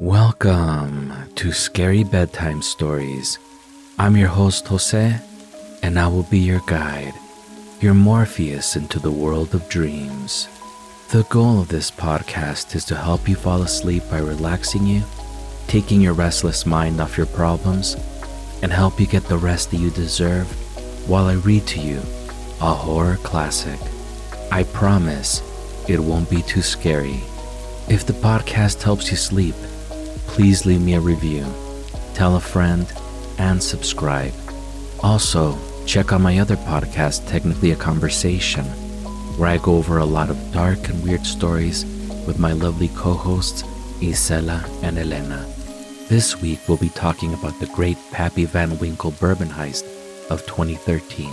[0.00, 3.38] Welcome to Scary Bedtime Stories.
[3.98, 5.20] I'm your host, Jose,
[5.82, 7.12] and I will be your guide,
[7.82, 10.48] your Morpheus into the world of dreams.
[11.10, 15.02] The goal of this podcast is to help you fall asleep by relaxing you,
[15.66, 17.94] taking your restless mind off your problems,
[18.62, 20.46] and help you get the rest that you deserve
[21.10, 21.98] while I read to you
[22.62, 23.78] a horror classic.
[24.50, 25.42] I promise
[25.90, 27.20] it won't be too scary.
[27.90, 29.54] If the podcast helps you sleep,
[30.30, 31.44] please leave me a review,
[32.14, 32.86] tell a friend,
[33.38, 34.32] and subscribe.
[35.00, 38.64] Also, check out my other podcast, Technically a Conversation,
[39.36, 41.84] where I go over a lot of dark and weird stories
[42.28, 43.64] with my lovely co hosts,
[44.00, 45.44] Isela and Elena.
[46.08, 49.84] This week, we'll be talking about the great Pappy Van Winkle bourbon heist
[50.30, 51.28] of 2013.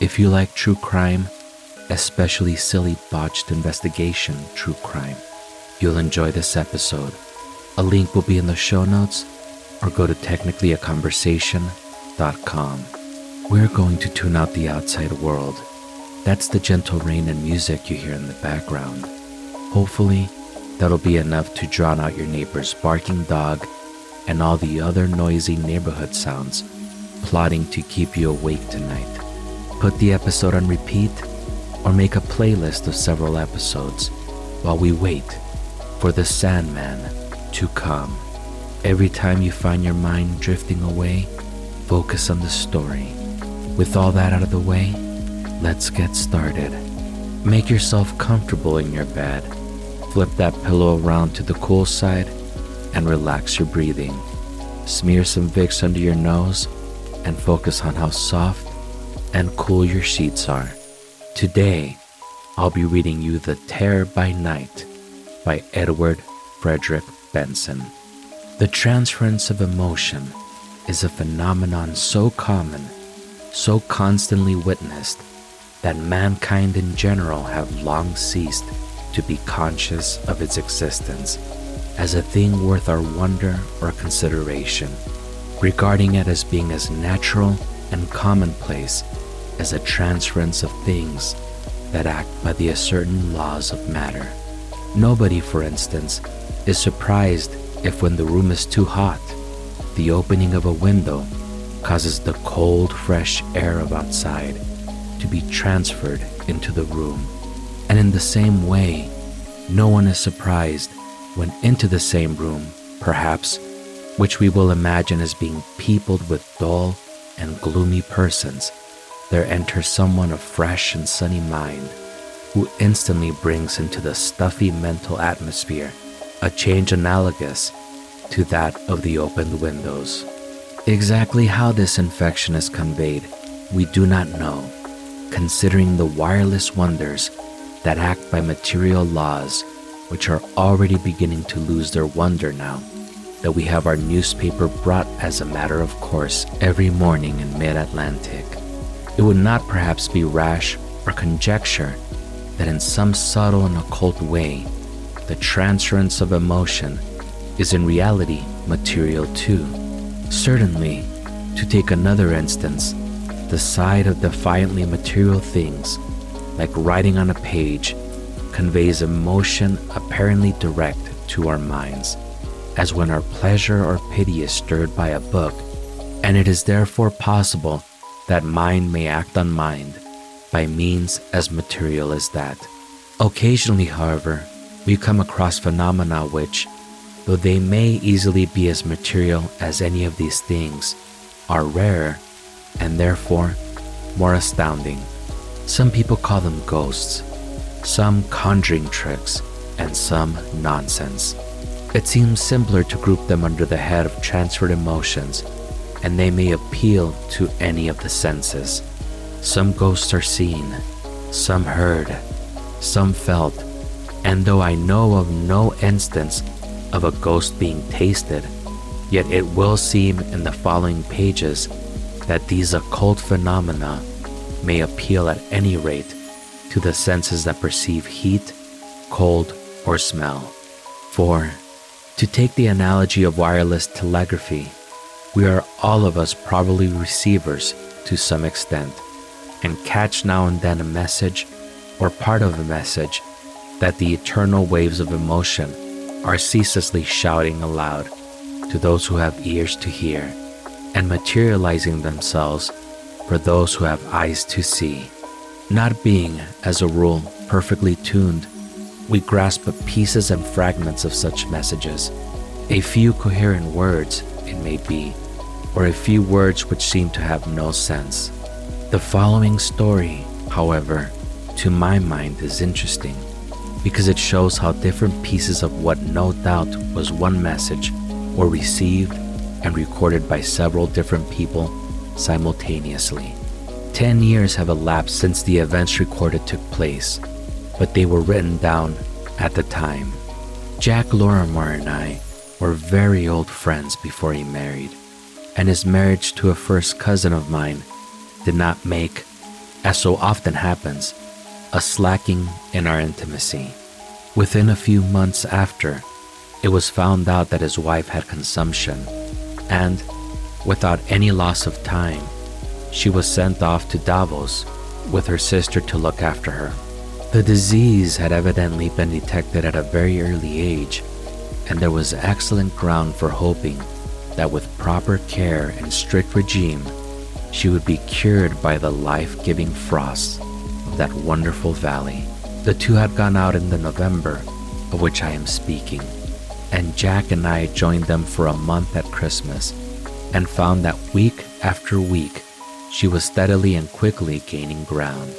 [0.00, 1.28] If you like true crime,
[1.88, 5.16] especially silly botched investigation true crime,
[5.80, 7.14] you'll enjoy this episode.
[7.78, 9.24] A link will be in the show notes
[9.82, 12.84] or go to technicallyaconversation.com.
[13.48, 15.54] We're going to tune out the outside world.
[16.24, 19.04] That's the gentle rain and music you hear in the background.
[19.72, 20.28] Hopefully,
[20.78, 23.64] that'll be enough to drown out your neighbor's barking dog
[24.26, 26.64] and all the other noisy neighborhood sounds
[27.26, 29.20] plotting to keep you awake tonight.
[29.80, 31.12] Put the episode on repeat
[31.84, 34.08] or make a playlist of several episodes
[34.64, 35.38] while we wait
[36.00, 37.17] for the Sandman
[37.52, 38.16] to come.
[38.84, 41.22] Every time you find your mind drifting away,
[41.86, 43.08] focus on the story.
[43.76, 44.92] With all that out of the way,
[45.60, 46.72] let's get started.
[47.44, 49.42] Make yourself comfortable in your bed.
[50.12, 52.28] Flip that pillow around to the cool side
[52.94, 54.18] and relax your breathing.
[54.86, 56.66] Smear some Vicks under your nose
[57.24, 58.66] and focus on how soft
[59.34, 60.70] and cool your sheets are.
[61.34, 61.96] Today,
[62.56, 64.86] I'll be reading you The Terror by Night
[65.44, 66.18] by Edward
[66.60, 67.82] Frederic Benson.
[68.58, 70.26] The transference of emotion
[70.88, 72.84] is a phenomenon so common,
[73.52, 75.20] so constantly witnessed,
[75.82, 78.64] that mankind in general have long ceased
[79.14, 81.38] to be conscious of its existence
[81.98, 84.90] as a thing worth our wonder or consideration,
[85.60, 87.56] regarding it as being as natural
[87.92, 89.02] and commonplace
[89.58, 91.34] as a transference of things
[91.90, 94.30] that act by the certain laws of matter.
[94.94, 96.20] Nobody, for instance,
[96.68, 99.20] is surprised if when the room is too hot,
[99.96, 101.26] the opening of a window
[101.82, 104.54] causes the cold, fresh air of outside
[105.18, 107.26] to be transferred into the room.
[107.88, 109.10] And in the same way,
[109.70, 110.90] no one is surprised
[111.36, 112.66] when into the same room,
[113.00, 113.58] perhaps,
[114.18, 116.96] which we will imagine as being peopled with dull
[117.38, 118.72] and gloomy persons,
[119.30, 121.88] there enters someone of fresh and sunny mind
[122.52, 125.92] who instantly brings into the stuffy mental atmosphere
[126.42, 127.72] a change analogous
[128.30, 130.24] to that of the opened windows.
[130.86, 133.24] Exactly how this infection is conveyed,
[133.72, 134.70] we do not know,
[135.30, 137.30] considering the wireless wonders
[137.82, 139.62] that act by material laws
[140.08, 142.80] which are already beginning to lose their wonder now
[143.42, 147.76] that we have our newspaper brought as a matter of course every morning in mid
[147.76, 148.44] Atlantic.
[149.16, 150.76] It would not perhaps be rash
[151.06, 151.94] or conjecture
[152.56, 154.66] that in some subtle and occult way,
[155.28, 156.98] the transference of emotion
[157.58, 159.64] is in reality material too.
[160.30, 161.04] Certainly,
[161.54, 162.94] to take another instance,
[163.50, 165.98] the side of defiantly material things,
[166.56, 167.94] like writing on a page,
[168.52, 172.16] conveys emotion apparently direct to our minds,
[172.78, 175.54] as when our pleasure or pity is stirred by a book,
[176.24, 177.84] and it is therefore possible
[178.28, 179.92] that mind may act on mind
[180.50, 182.56] by means as material as that.
[183.20, 184.47] Occasionally, however,
[184.88, 186.66] we come across phenomena which,
[187.26, 190.96] though they may easily be as material as any of these things,
[191.50, 192.16] are rarer
[192.80, 193.54] and therefore
[194.16, 194.98] more astounding.
[195.66, 197.22] Some people call them ghosts,
[197.86, 199.42] some conjuring tricks,
[199.76, 201.34] and some nonsense.
[201.94, 205.44] It seems simpler to group them under the head of transferred emotions,
[206.02, 208.80] and they may appeal to any of the senses.
[209.42, 210.64] Some ghosts are seen,
[211.30, 212.16] some heard,
[212.80, 213.67] some felt,
[214.24, 216.42] and though I know of no instance
[216.92, 218.44] of a ghost being tasted,
[219.10, 221.68] yet it will seem in the following pages
[222.26, 224.02] that these occult phenomena
[224.62, 226.14] may appeal at any rate
[226.70, 228.52] to the senses that perceive heat,
[229.10, 229.54] cold,
[229.86, 230.40] or smell.
[231.12, 231.50] For,
[232.16, 234.70] to take the analogy of wireless telegraphy,
[235.34, 237.74] we are all of us probably receivers
[238.04, 238.92] to some extent,
[239.62, 241.46] and catch now and then a message
[242.00, 243.20] or part of a message
[243.80, 245.72] that the eternal waves of emotion
[246.24, 248.08] are ceaselessly shouting aloud
[248.70, 250.32] to those who have ears to hear
[250.94, 252.70] and materializing themselves
[253.28, 255.08] for those who have eyes to see.
[255.70, 258.46] Not being, as a rule, perfectly tuned,
[259.08, 262.10] we grasp pieces and fragments of such messages,
[262.70, 265.14] a few coherent words, it may be,
[265.76, 268.28] or a few words which seem to have no sense.
[268.90, 271.10] The following story, however,
[271.56, 273.14] to my mind is interesting
[273.82, 277.92] because it shows how different pieces of what no doubt was one message
[278.34, 279.12] were received
[279.64, 281.68] and recorded by several different people
[282.16, 283.34] simultaneously.
[283.92, 287.20] Ten years have elapsed since the events recorded took place,
[287.78, 288.94] but they were written down
[289.38, 290.12] at the time.
[290.78, 292.20] Jack Lorimer and I
[292.60, 294.90] were very old friends before he married,
[295.56, 297.82] and his marriage to a first cousin of mine
[298.44, 299.24] did not make,
[299.84, 301.14] as so often happens,
[301.72, 303.70] a slacking in our intimacy.
[304.34, 306.02] Within a few months after,
[306.62, 309.04] it was found out that his wife had consumption,
[309.68, 310.02] and,
[310.64, 312.22] without any loss of time,
[312.90, 314.64] she was sent off to Davos
[315.12, 316.72] with her sister to look after her.
[317.32, 321.02] The disease had evidently been detected at a very early age,
[321.68, 323.78] and there was excellent ground for hoping
[324.36, 326.82] that with proper care and strict regime,
[327.52, 330.47] she would be cured by the life giving frosts of
[330.98, 332.24] that wonderful valley.
[332.64, 334.42] The two had gone out in the November
[334.92, 336.02] of which I am speaking,
[336.72, 339.72] and Jack and I joined them for a month at Christmas
[340.34, 342.42] and found that week after week
[342.90, 345.34] she was steadily and quickly gaining ground.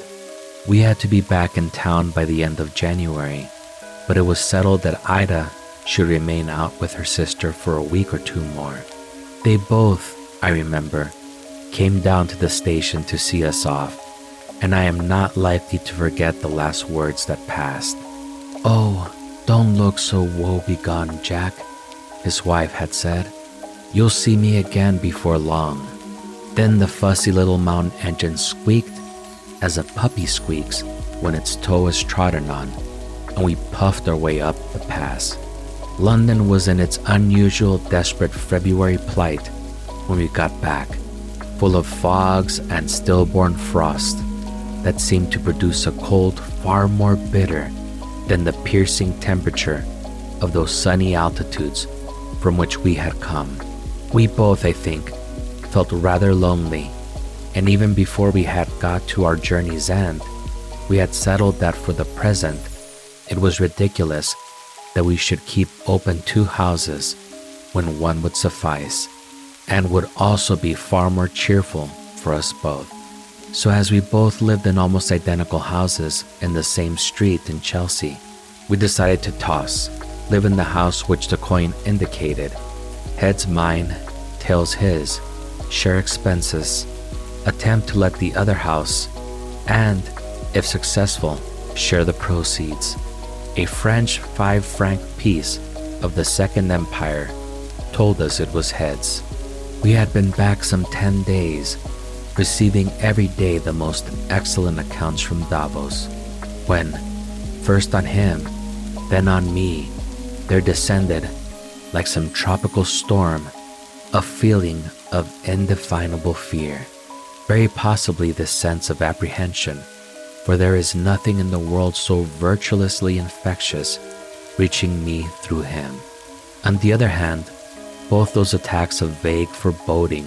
[0.68, 3.48] We had to be back in town by the end of January,
[4.06, 5.50] but it was settled that Ida
[5.84, 8.78] should remain out with her sister for a week or two more.
[9.44, 11.12] They both, I remember,
[11.72, 14.09] came down to the station to see us off,
[14.62, 17.96] and I am not likely to forget the last words that passed.
[18.64, 19.12] Oh,
[19.46, 21.54] don't look so woebegone, Jack,
[22.22, 23.32] his wife had said.
[23.92, 25.86] You'll see me again before long.
[26.54, 28.92] Then the fussy little mountain engine squeaked
[29.62, 30.82] as a puppy squeaks
[31.20, 32.70] when its toe is trodden on,
[33.34, 35.38] and we puffed our way up the pass.
[35.98, 39.46] London was in its unusual, desperate February plight
[40.06, 40.88] when we got back,
[41.58, 44.18] full of fogs and stillborn frost
[44.82, 47.70] that seemed to produce a cold far more bitter
[48.26, 49.84] than the piercing temperature
[50.40, 51.86] of those sunny altitudes
[52.40, 53.58] from which we had come.
[54.12, 55.10] We both, I think,
[55.66, 56.90] felt rather lonely,
[57.54, 60.22] and even before we had got to our journey's end,
[60.88, 62.60] we had settled that for the present,
[63.30, 64.34] it was ridiculous
[64.94, 67.14] that we should keep open two houses
[67.72, 69.08] when one would suffice,
[69.68, 72.99] and would also be far more cheerful for us both.
[73.52, 78.16] So, as we both lived in almost identical houses in the same street in Chelsea,
[78.68, 79.90] we decided to toss,
[80.30, 82.52] live in the house which the coin indicated,
[83.16, 83.92] heads mine,
[84.38, 85.20] tails his,
[85.68, 86.86] share expenses,
[87.44, 89.08] attempt to let the other house,
[89.66, 90.00] and,
[90.54, 91.40] if successful,
[91.74, 92.94] share the proceeds.
[93.56, 95.58] A French five franc piece
[96.02, 97.28] of the Second Empire
[97.92, 99.24] told us it was heads.
[99.82, 101.76] We had been back some 10 days,
[102.40, 106.06] receiving every day the most excellent accounts from Davos,
[106.66, 106.90] when,
[107.60, 108.40] first on him,
[109.10, 109.90] then on me,
[110.48, 111.28] there descended,
[111.92, 113.42] like some tropical storm,
[114.14, 114.82] a feeling
[115.12, 116.80] of indefinable fear,
[117.46, 119.76] very possibly this sense of apprehension,
[120.46, 123.98] for there is nothing in the world so virtuously infectious
[124.58, 125.94] reaching me through him.
[126.64, 127.44] On the other hand,
[128.08, 130.26] both those attacks of vague foreboding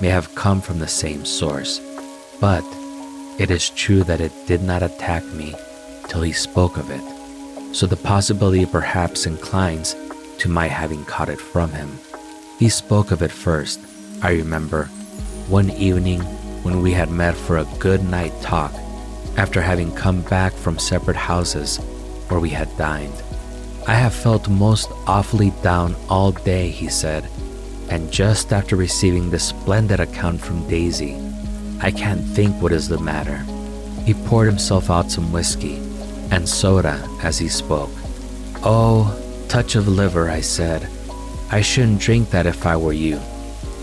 [0.00, 1.80] may have come from the same source,
[2.40, 2.64] but
[3.38, 5.54] it is true that it did not attack me
[6.08, 9.96] till he spoke of it, so the possibility perhaps inclines
[10.38, 11.98] to my having caught it from him.
[12.58, 13.80] He spoke of it first,
[14.22, 14.84] I remember,
[15.48, 16.20] one evening
[16.62, 18.72] when we had met for a good night talk
[19.36, 21.78] after having come back from separate houses
[22.28, 23.22] where we had dined.
[23.86, 27.28] I have felt most awfully down all day, he said,
[27.90, 31.16] and just after receiving this splendid account from Daisy,
[31.80, 33.44] I can't think what is the matter.
[34.04, 35.76] He poured himself out some whiskey
[36.30, 37.90] and soda as he spoke.
[38.62, 40.88] Oh, touch of liver, I said.
[41.50, 43.20] I shouldn't drink that if I were you.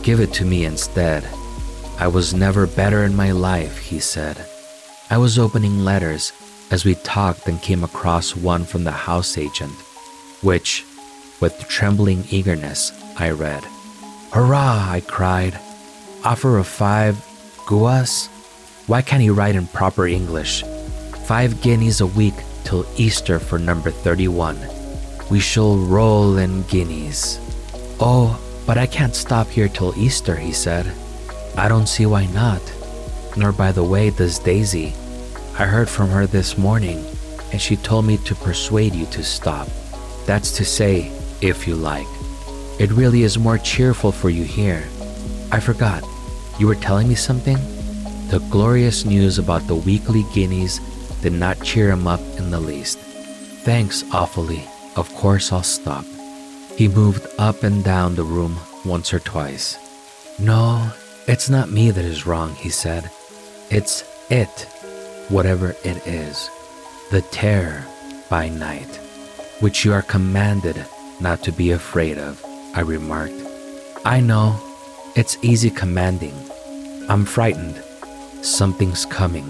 [0.04, 1.28] Give it to me instead.
[2.00, 4.44] I was never better in my life, he said.
[5.10, 6.34] I was opening letters
[6.72, 9.74] as we talked and came across one from the house agent,
[10.42, 10.84] which,
[11.40, 13.64] with trembling eagerness, I read.
[14.32, 14.88] Hurrah!
[14.90, 15.60] I cried.
[16.24, 17.20] Offer of five
[17.68, 18.28] guas?
[18.88, 20.64] Why can't he write in proper English?
[21.26, 24.58] Five guineas a week till Easter for number 31.
[25.30, 27.40] We shall roll in guineas.
[28.00, 30.90] Oh, but I can't stop here till Easter, he said.
[31.58, 32.62] I don't see why not.
[33.36, 34.94] Nor, by the way, does Daisy.
[35.60, 37.04] I heard from her this morning,
[37.52, 39.68] and she told me to persuade you to stop.
[40.26, 41.12] That's to say,
[41.42, 42.08] if you like.
[42.82, 44.84] It really is more cheerful for you here.
[45.52, 46.04] I forgot.
[46.58, 47.58] You were telling me something?
[48.30, 50.80] The glorious news about the weekly guineas
[51.22, 52.98] did not cheer him up in the least.
[52.98, 54.64] Thanks awfully.
[54.96, 56.06] Of course I'll stop.
[56.76, 59.78] He moved up and down the room once or twice.
[60.40, 60.92] No,
[61.28, 63.12] it's not me that is wrong, he said.
[63.70, 64.66] It's it,
[65.30, 66.50] whatever it is.
[67.12, 67.86] The terror
[68.28, 68.96] by night,
[69.60, 70.84] which you are commanded
[71.20, 73.34] not to be afraid of, I remarked.
[74.06, 74.58] I know,
[75.16, 76.34] it's easy commanding.
[77.10, 77.84] I'm frightened.
[78.42, 79.44] Something's coming.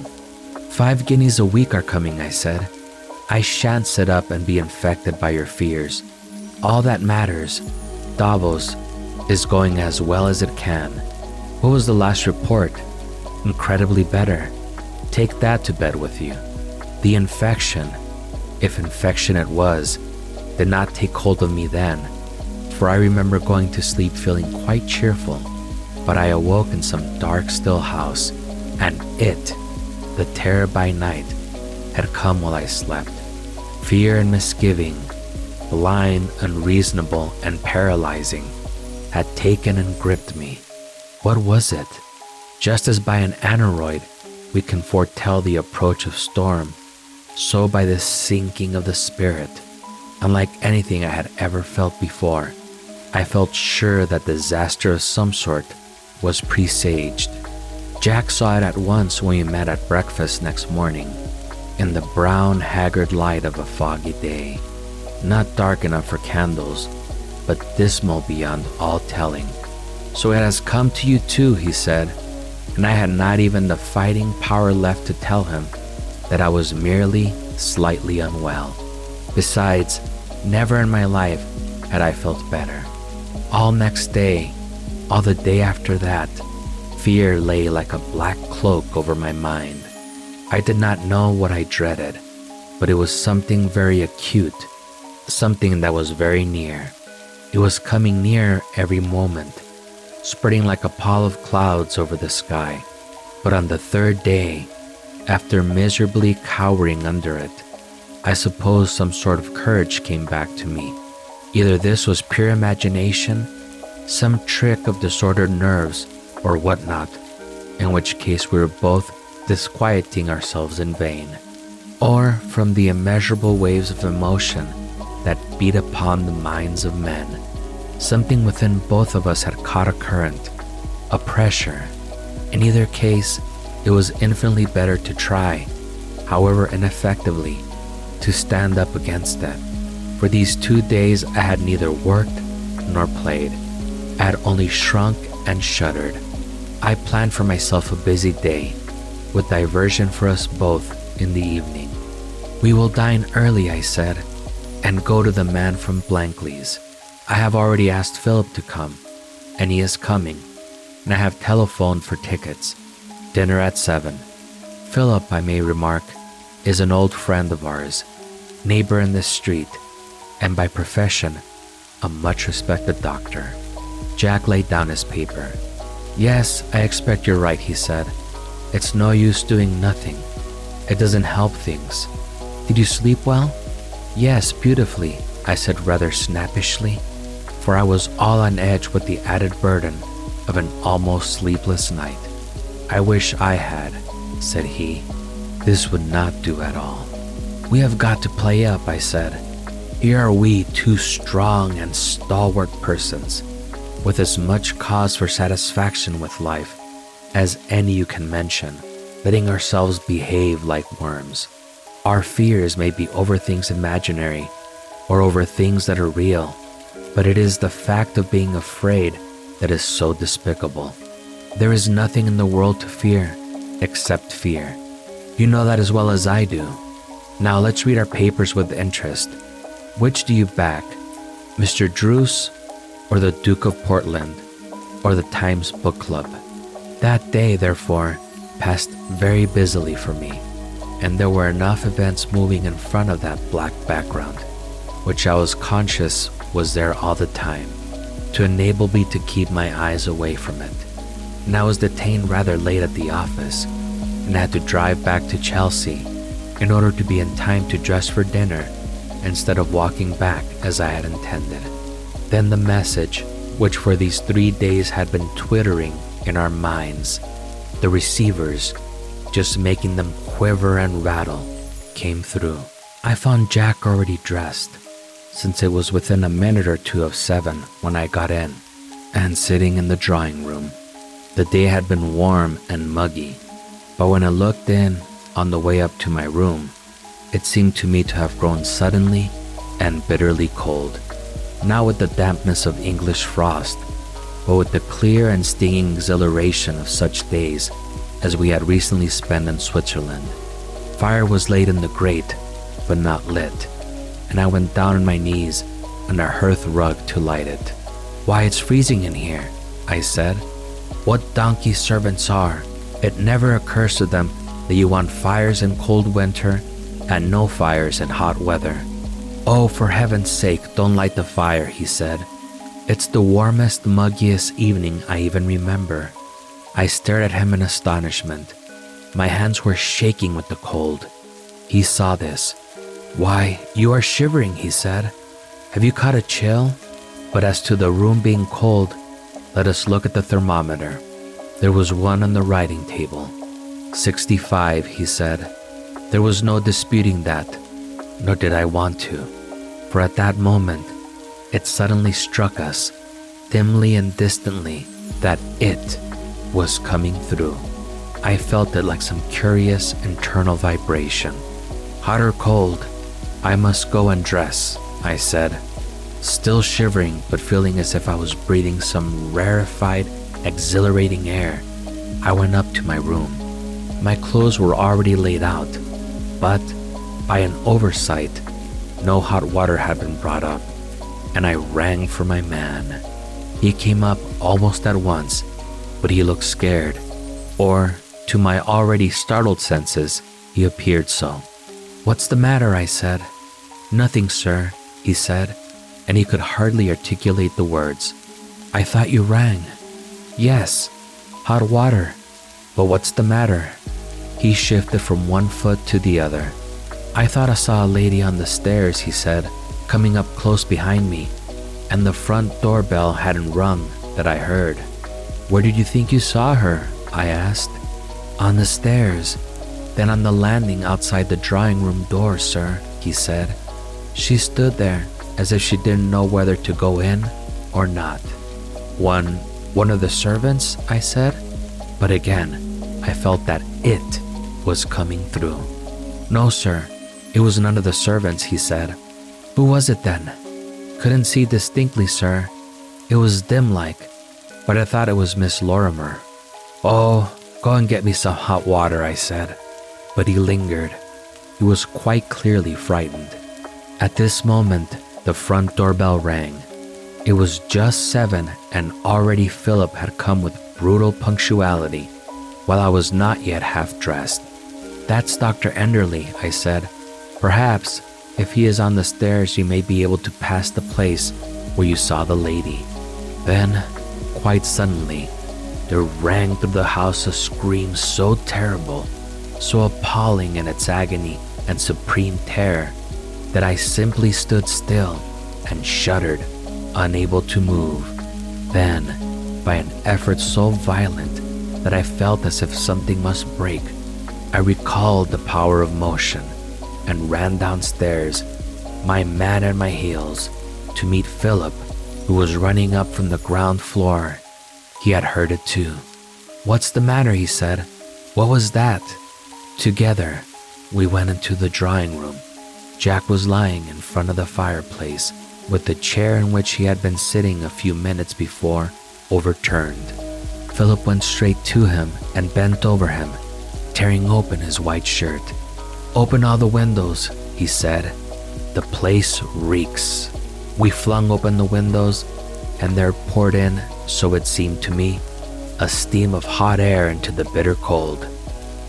[0.72, 2.68] Five guineas a week are coming, I said.
[3.30, 6.02] I shan't sit up and be infected by your fears.
[6.64, 7.60] All that matters,
[8.18, 8.76] Davos,
[9.30, 10.92] is going as well as it can.
[11.62, 12.74] What was the last report?
[13.46, 14.50] Incredibly better.
[15.12, 16.36] Take that to bed with you.
[17.04, 17.88] The infection,
[18.62, 19.98] if infection it was,
[20.58, 22.00] did not take hold of me then,
[22.82, 25.40] for I remember going to sleep feeling quite cheerful.
[26.04, 28.32] But I awoke in some dark, still house,
[28.80, 29.54] and it,
[30.18, 31.28] the terror by night,
[31.94, 33.12] had come while I slept.
[33.84, 34.96] Fear and misgiving,
[35.70, 38.50] blind, unreasonable, and paralyzing,
[39.12, 40.58] had taken and gripped me.
[41.22, 41.86] What was it?
[42.60, 44.02] Just as by an aneroid
[44.56, 46.74] we can foretell the approach of storm,
[47.36, 49.52] so by this sinking of the spirit,
[50.24, 52.54] unlike anything I had ever felt before,
[53.14, 55.66] I felt sure that disaster of some sort
[56.22, 57.30] was presaged.
[58.02, 61.14] Jack saw it at once when we met at breakfast next morning
[61.78, 64.60] in the brown, haggard light of a foggy day.
[65.24, 66.88] Not dark enough for candles,
[67.46, 69.48] but dismal beyond all telling.
[70.14, 72.14] So it has come to you too, he said,
[72.78, 75.66] and I had not even the fighting power left to tell him
[76.30, 78.74] that I was merely slightly unwell.
[79.36, 80.00] Besides,
[80.46, 81.44] never in my life
[81.90, 82.82] had I felt better.
[83.54, 84.50] All next day,
[85.10, 86.30] all the day after that,
[87.00, 89.84] fear lay like a black cloak over my mind.
[90.52, 92.18] I did not know what I dreaded,
[92.80, 94.56] but it was something very acute,
[95.28, 96.94] something that was very near.
[97.52, 99.62] It was coming near every moment,
[100.24, 102.82] spreading like a pall of clouds over the sky.
[103.44, 104.66] But on the third day,
[105.28, 107.52] after miserably cowering under it,
[108.24, 111.01] I suppose some sort of courage came back to me.
[111.54, 113.46] Either this was pure imagination,
[114.08, 116.08] some trick of disordered nerves,
[116.46, 117.10] or whatnot,
[117.80, 119.12] in which case we were both
[119.48, 121.28] disquieting ourselves in vain,
[122.00, 124.66] or from the immeasurable waves of emotion
[125.26, 127.28] that beat upon the minds of men.
[128.00, 130.50] Something within both of us had caught a current,
[131.12, 131.86] a pressure.
[132.54, 133.42] In either case,
[133.84, 135.68] it was infinitely better to try,
[136.28, 137.58] however ineffectively,
[138.22, 139.58] to stand up against it.
[140.22, 142.40] For these two days, I had neither worked
[142.90, 143.52] nor played.
[144.20, 146.16] I had only shrunk and shuddered.
[146.80, 148.76] I planned for myself a busy day,
[149.34, 151.90] with diversion for us both in the evening.
[152.62, 154.24] We will dine early, I said,
[154.84, 156.80] and go to the man from Blankley's.
[157.28, 159.00] I have already asked Philip to come,
[159.58, 160.40] and he is coming,
[161.04, 162.76] and I have telephoned for tickets.
[163.34, 164.14] Dinner at 7.
[164.94, 166.04] Philip, I may remark,
[166.64, 168.04] is an old friend of ours,
[168.64, 169.68] neighbor in this street,
[170.42, 171.34] and by profession,
[172.02, 173.54] a much respected doctor.
[174.18, 175.52] Jack laid down his paper.
[176.18, 178.08] Yes, I expect you're right, he said.
[178.74, 180.18] It's no use doing nothing.
[180.90, 182.08] It doesn't help things.
[182.68, 183.54] Did you sleep well?
[184.16, 186.98] Yes, beautifully, I said rather snappishly,
[187.62, 189.94] for I was all on edge with the added burden
[190.48, 192.18] of an almost sleepless night.
[192.90, 193.94] I wish I had,
[194.42, 195.04] said he.
[195.64, 197.08] This would not do at all.
[197.70, 199.51] We have got to play up, I said.
[200.02, 203.44] Here are we, two strong and stalwart persons,
[204.04, 206.80] with as much cause for satisfaction with life
[207.36, 208.76] as any you can mention,
[209.24, 211.48] letting ourselves behave like worms.
[212.04, 214.50] Our fears may be over things imaginary
[215.08, 216.56] or over things that are real,
[217.14, 219.14] but it is the fact of being afraid
[219.60, 220.96] that is so despicable.
[221.58, 223.36] There is nothing in the world to fear
[223.82, 224.76] except fear.
[225.38, 226.68] You know that as well as I do.
[227.40, 229.30] Now let's read our papers with interest.
[229.98, 230.84] Which do you back,
[231.58, 231.94] Mr.
[231.94, 232.50] Druce
[233.12, 234.36] or the Duke of Portland
[235.04, 236.30] or the Times Book Club?
[237.02, 238.18] That day, therefore,
[238.60, 240.40] passed very busily for me,
[241.02, 244.38] and there were enough events moving in front of that black background.
[245.04, 247.68] which I was conscious was there all the time,
[248.34, 250.74] to enable me to keep my eyes away from it.
[251.48, 255.42] And I was detained rather late at the office and had to drive back to
[255.42, 256.06] Chelsea
[256.60, 258.68] in order to be in time to dress for dinner
[259.24, 261.62] instead of walking back as I had intended.
[262.30, 263.24] Then the message,
[263.58, 265.94] which for these three days had been twittering
[266.26, 267.20] in our minds,
[267.82, 268.74] the receivers,
[269.32, 271.46] just making them quiver and rattle,
[271.96, 272.60] came through.
[273.04, 274.72] I found Jack already dressed,
[275.32, 278.54] since it was within a minute or two of seven when I got in,
[279.14, 280.72] and sitting in the drawing room.
[281.36, 283.36] The day had been warm and muggy,
[283.98, 284.98] but when I looked in
[285.36, 286.70] on the way up to my room,
[287.34, 289.30] it seemed to me to have grown suddenly
[289.80, 291.00] and bitterly cold,
[291.64, 293.78] not with the dampness of English frost,
[294.46, 297.72] but with the clear and stinging exhilaration of such days
[298.24, 300.28] as we had recently spent in Switzerland.
[300.98, 302.36] Fire was laid in the grate,
[302.88, 303.68] but not lit,
[304.30, 305.64] and I went down on my knees
[306.10, 307.70] on a hearth rug to light it.
[308.26, 309.50] Why, it's freezing in here,
[309.88, 310.36] I said.
[311.06, 312.62] What donkey servants are.
[313.02, 314.30] It never occurs to them
[314.68, 316.62] that you want fires in cold winter
[317.10, 318.82] and no fires in hot weather.
[319.48, 322.20] Oh, for heaven's sake, don't light the fire, he said.
[322.88, 326.12] It's the warmest, muggiest evening I even remember.
[326.76, 328.54] I stared at him in astonishment.
[329.16, 331.08] My hands were shaking with the cold.
[331.68, 332.54] He saw this.
[333.18, 335.12] Why, you are shivering, he said.
[335.72, 336.74] Have you caught a chill?
[337.34, 338.94] But as to the room being cold,
[339.56, 341.00] let us look at the thermometer.
[341.60, 343.30] There was one on the writing table.
[343.94, 345.56] 65, he said.
[346.12, 347.48] There was no disputing that,
[348.22, 349.16] nor did I want to,
[349.92, 350.86] for at that moment
[351.54, 352.92] it suddenly struck us,
[353.50, 354.86] dimly and distantly,
[355.22, 355.98] that it
[356.54, 357.56] was coming through.
[358.24, 361.34] I felt it like some curious internal vibration.
[362.02, 362.86] Hot or cold,
[363.42, 365.58] I must go and dress, I said,
[366.20, 370.08] still shivering but feeling as if I was breathing some rarefied,
[370.44, 371.64] exhilarating air.
[372.22, 373.32] I went up to my room.
[374.04, 375.70] My clothes were already laid out
[376.42, 376.62] but
[377.28, 378.42] by an oversight,
[379.06, 380.62] no hot water had been brought up,
[381.36, 383.00] and I rang for my man.
[383.62, 385.44] He came up almost at once,
[386.02, 387.00] but he looked scared,
[387.58, 387.96] or,
[388.28, 390.22] to my already startled senses,
[390.54, 391.42] he appeared so.
[392.04, 392.76] What's the matter?
[392.76, 393.22] I said.
[393.92, 394.72] Nothing, sir,
[395.04, 395.56] he said,
[396.08, 398.14] and he could hardly articulate the words.
[398.74, 399.62] I thought you rang.
[400.38, 400.90] Yes,
[401.44, 402.16] hot water.
[402.76, 403.70] But what's the matter?
[404.42, 406.52] He shifted from one foot to the other.
[407.14, 409.48] I thought I saw a lady on the stairs, he said,
[409.88, 411.30] coming up close behind me,
[411.92, 414.78] and the front doorbell hadn't rung that I heard.
[415.50, 416.88] Where did you think you saw her?
[417.14, 417.70] I asked.
[418.40, 419.38] On the stairs,
[419.94, 423.54] then on the landing outside the drawing room door, sir, he said.
[424.16, 425.06] She stood there
[425.38, 427.24] as if she didn't know whether to go in
[427.74, 428.22] or not.
[428.98, 429.36] One
[429.76, 431.36] one of the servants, I said,
[432.00, 432.56] but again,
[433.04, 434.20] I felt that it
[434.66, 435.60] was coming through.
[436.30, 436.88] No, sir,
[437.34, 438.96] it was none of the servants, he said.
[439.56, 440.32] Who was it then?
[441.00, 442.48] Couldn't see distinctly, sir.
[443.10, 444.10] It was dim like,
[444.68, 446.20] but I thought it was Miss Lorimer.
[446.84, 449.58] Oh, go and get me some hot water, I said.
[450.16, 450.92] But he lingered.
[451.58, 453.36] He was quite clearly frightened.
[454.00, 456.56] At this moment, the front doorbell rang.
[457.26, 462.10] It was just seven, and already Philip had come with brutal punctuality
[462.66, 464.42] while I was not yet half dressed.
[465.08, 465.72] That's Dr.
[465.72, 466.88] Enderley, I said.
[467.40, 468.02] Perhaps,
[468.38, 471.32] if he is on the stairs, you may be able to pass the place
[471.76, 472.80] where you saw the lady.
[473.46, 473.84] Then,
[474.36, 475.28] quite suddenly,
[475.90, 479.04] there rang through the house a scream so terrible,
[479.60, 481.38] so appalling in its agony
[481.68, 482.92] and supreme terror,
[483.52, 485.22] that I simply stood still
[485.70, 486.40] and shuddered,
[486.96, 488.06] unable to move.
[488.72, 489.04] Then,
[489.64, 491.42] by an effort so violent
[491.84, 493.82] that I felt as if something must break,
[494.54, 496.44] I recalled the power of motion
[497.08, 498.44] and ran downstairs,
[499.06, 500.50] my man at my heels,
[500.98, 501.74] to meet Philip,
[502.28, 504.40] who was running up from the ground floor.
[505.02, 505.94] He had heard it too.
[506.66, 507.32] What's the matter?
[507.32, 507.80] he said.
[508.36, 509.02] What was that?
[509.78, 510.42] Together,
[510.92, 512.36] we went into the drawing room.
[513.00, 515.32] Jack was lying in front of the fireplace
[515.70, 518.92] with the chair in which he had been sitting a few minutes before
[519.32, 520.12] overturned.
[520.74, 523.32] Philip went straight to him and bent over him
[524.02, 525.44] tearing open his white shirt.
[526.16, 528.12] Open all the windows, he said.
[528.74, 530.32] The place reeks.
[530.80, 532.26] We flung open the windows,
[532.82, 535.20] and there poured in, so it seemed to me,
[535.80, 538.26] a steam of hot air into the bitter cold.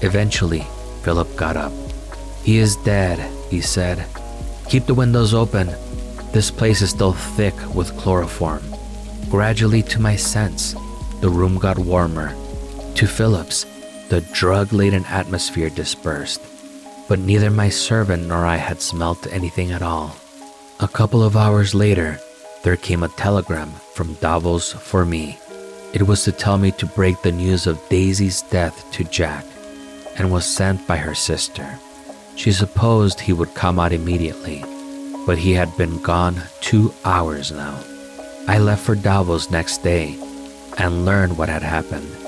[0.00, 0.64] Eventually,
[1.02, 1.74] Philip got up.
[2.42, 3.18] He is dead,
[3.50, 4.06] he said.
[4.70, 5.66] Keep the windows open,
[6.32, 8.62] This place is still thick with chloroform.
[9.28, 10.74] Gradually, to my sense,
[11.20, 12.34] the room got warmer.
[12.94, 13.66] To Philip's,
[14.12, 16.42] the drug laden atmosphere dispersed.
[17.08, 20.14] But neither my servant nor I had smelt anything at all.
[20.80, 22.20] A couple of hours later,
[22.62, 25.38] there came a telegram from Davos for me.
[25.94, 29.46] It was to tell me to break the news of Daisy's death to Jack
[30.18, 31.78] and was sent by her sister.
[32.36, 34.62] She supposed he would come out immediately,
[35.24, 37.80] but he had been gone two hours now.
[38.46, 40.18] I left for Davos next day
[40.76, 42.21] and learned what had happened.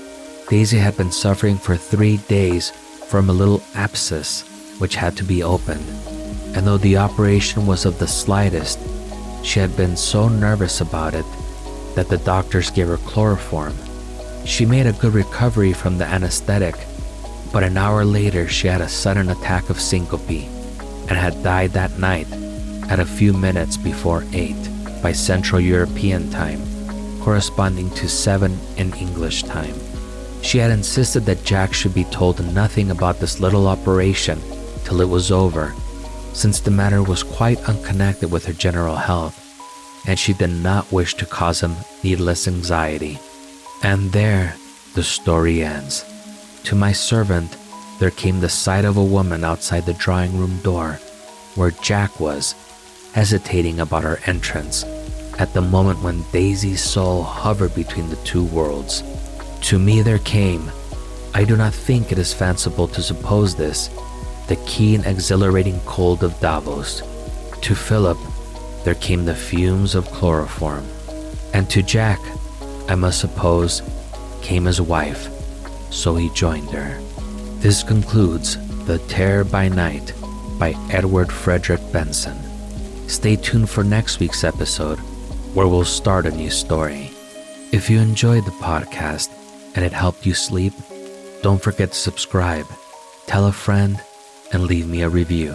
[0.54, 2.70] Daisy had been suffering for three days
[3.08, 4.42] from a little abscess
[4.78, 5.84] which had to be opened,
[6.54, 8.78] and though the operation was of the slightest,
[9.42, 11.26] she had been so nervous about it
[11.96, 13.74] that the doctors gave her chloroform.
[14.44, 16.76] She made a good recovery from the anesthetic,
[17.52, 20.46] but an hour later she had a sudden attack of syncope
[21.08, 22.28] and had died that night
[22.88, 24.54] at a few minutes before 8
[25.02, 26.62] by Central European time,
[27.24, 29.74] corresponding to 7 in English time.
[30.44, 34.38] She had insisted that Jack should be told nothing about this little operation
[34.84, 35.74] till it was over,
[36.34, 39.40] since the matter was quite unconnected with her general health,
[40.06, 43.18] and she did not wish to cause him needless anxiety.
[43.82, 44.54] And there
[44.92, 46.04] the story ends.
[46.64, 47.56] To my servant,
[47.98, 51.00] there came the sight of a woman outside the drawing room door,
[51.54, 52.54] where Jack was,
[53.14, 54.84] hesitating about her entrance
[55.38, 59.02] at the moment when Daisy's soul hovered between the two worlds.
[59.64, 60.70] To me, there came,
[61.32, 63.88] I do not think it is fanciful to suppose this,
[64.46, 67.00] the keen, exhilarating cold of Davos.
[67.62, 68.18] To Philip,
[68.84, 70.86] there came the fumes of chloroform.
[71.54, 72.20] And to Jack,
[72.88, 73.80] I must suppose,
[74.42, 75.30] came his wife,
[75.90, 77.00] so he joined her.
[77.60, 80.12] This concludes The Terror by Night
[80.58, 82.36] by Edward Frederic Benson.
[83.08, 84.98] Stay tuned for next week's episode,
[85.54, 87.10] where we'll start a new story.
[87.72, 89.30] If you enjoyed the podcast
[89.74, 90.72] and it helped you sleep,
[91.42, 92.66] don't forget to subscribe,
[93.26, 94.00] tell a friend,
[94.52, 95.54] and leave me a review.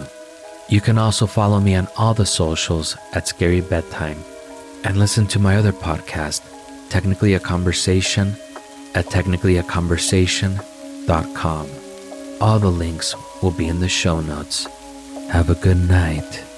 [0.68, 4.18] You can also follow me on all the socials at Scary Bedtime
[4.84, 6.42] and listen to my other podcast,
[6.90, 8.34] Technically a Conversation,
[8.94, 11.66] at technicallyaconversation.com.
[12.40, 14.66] All the links will be in the show notes.
[15.30, 16.49] Have a good night.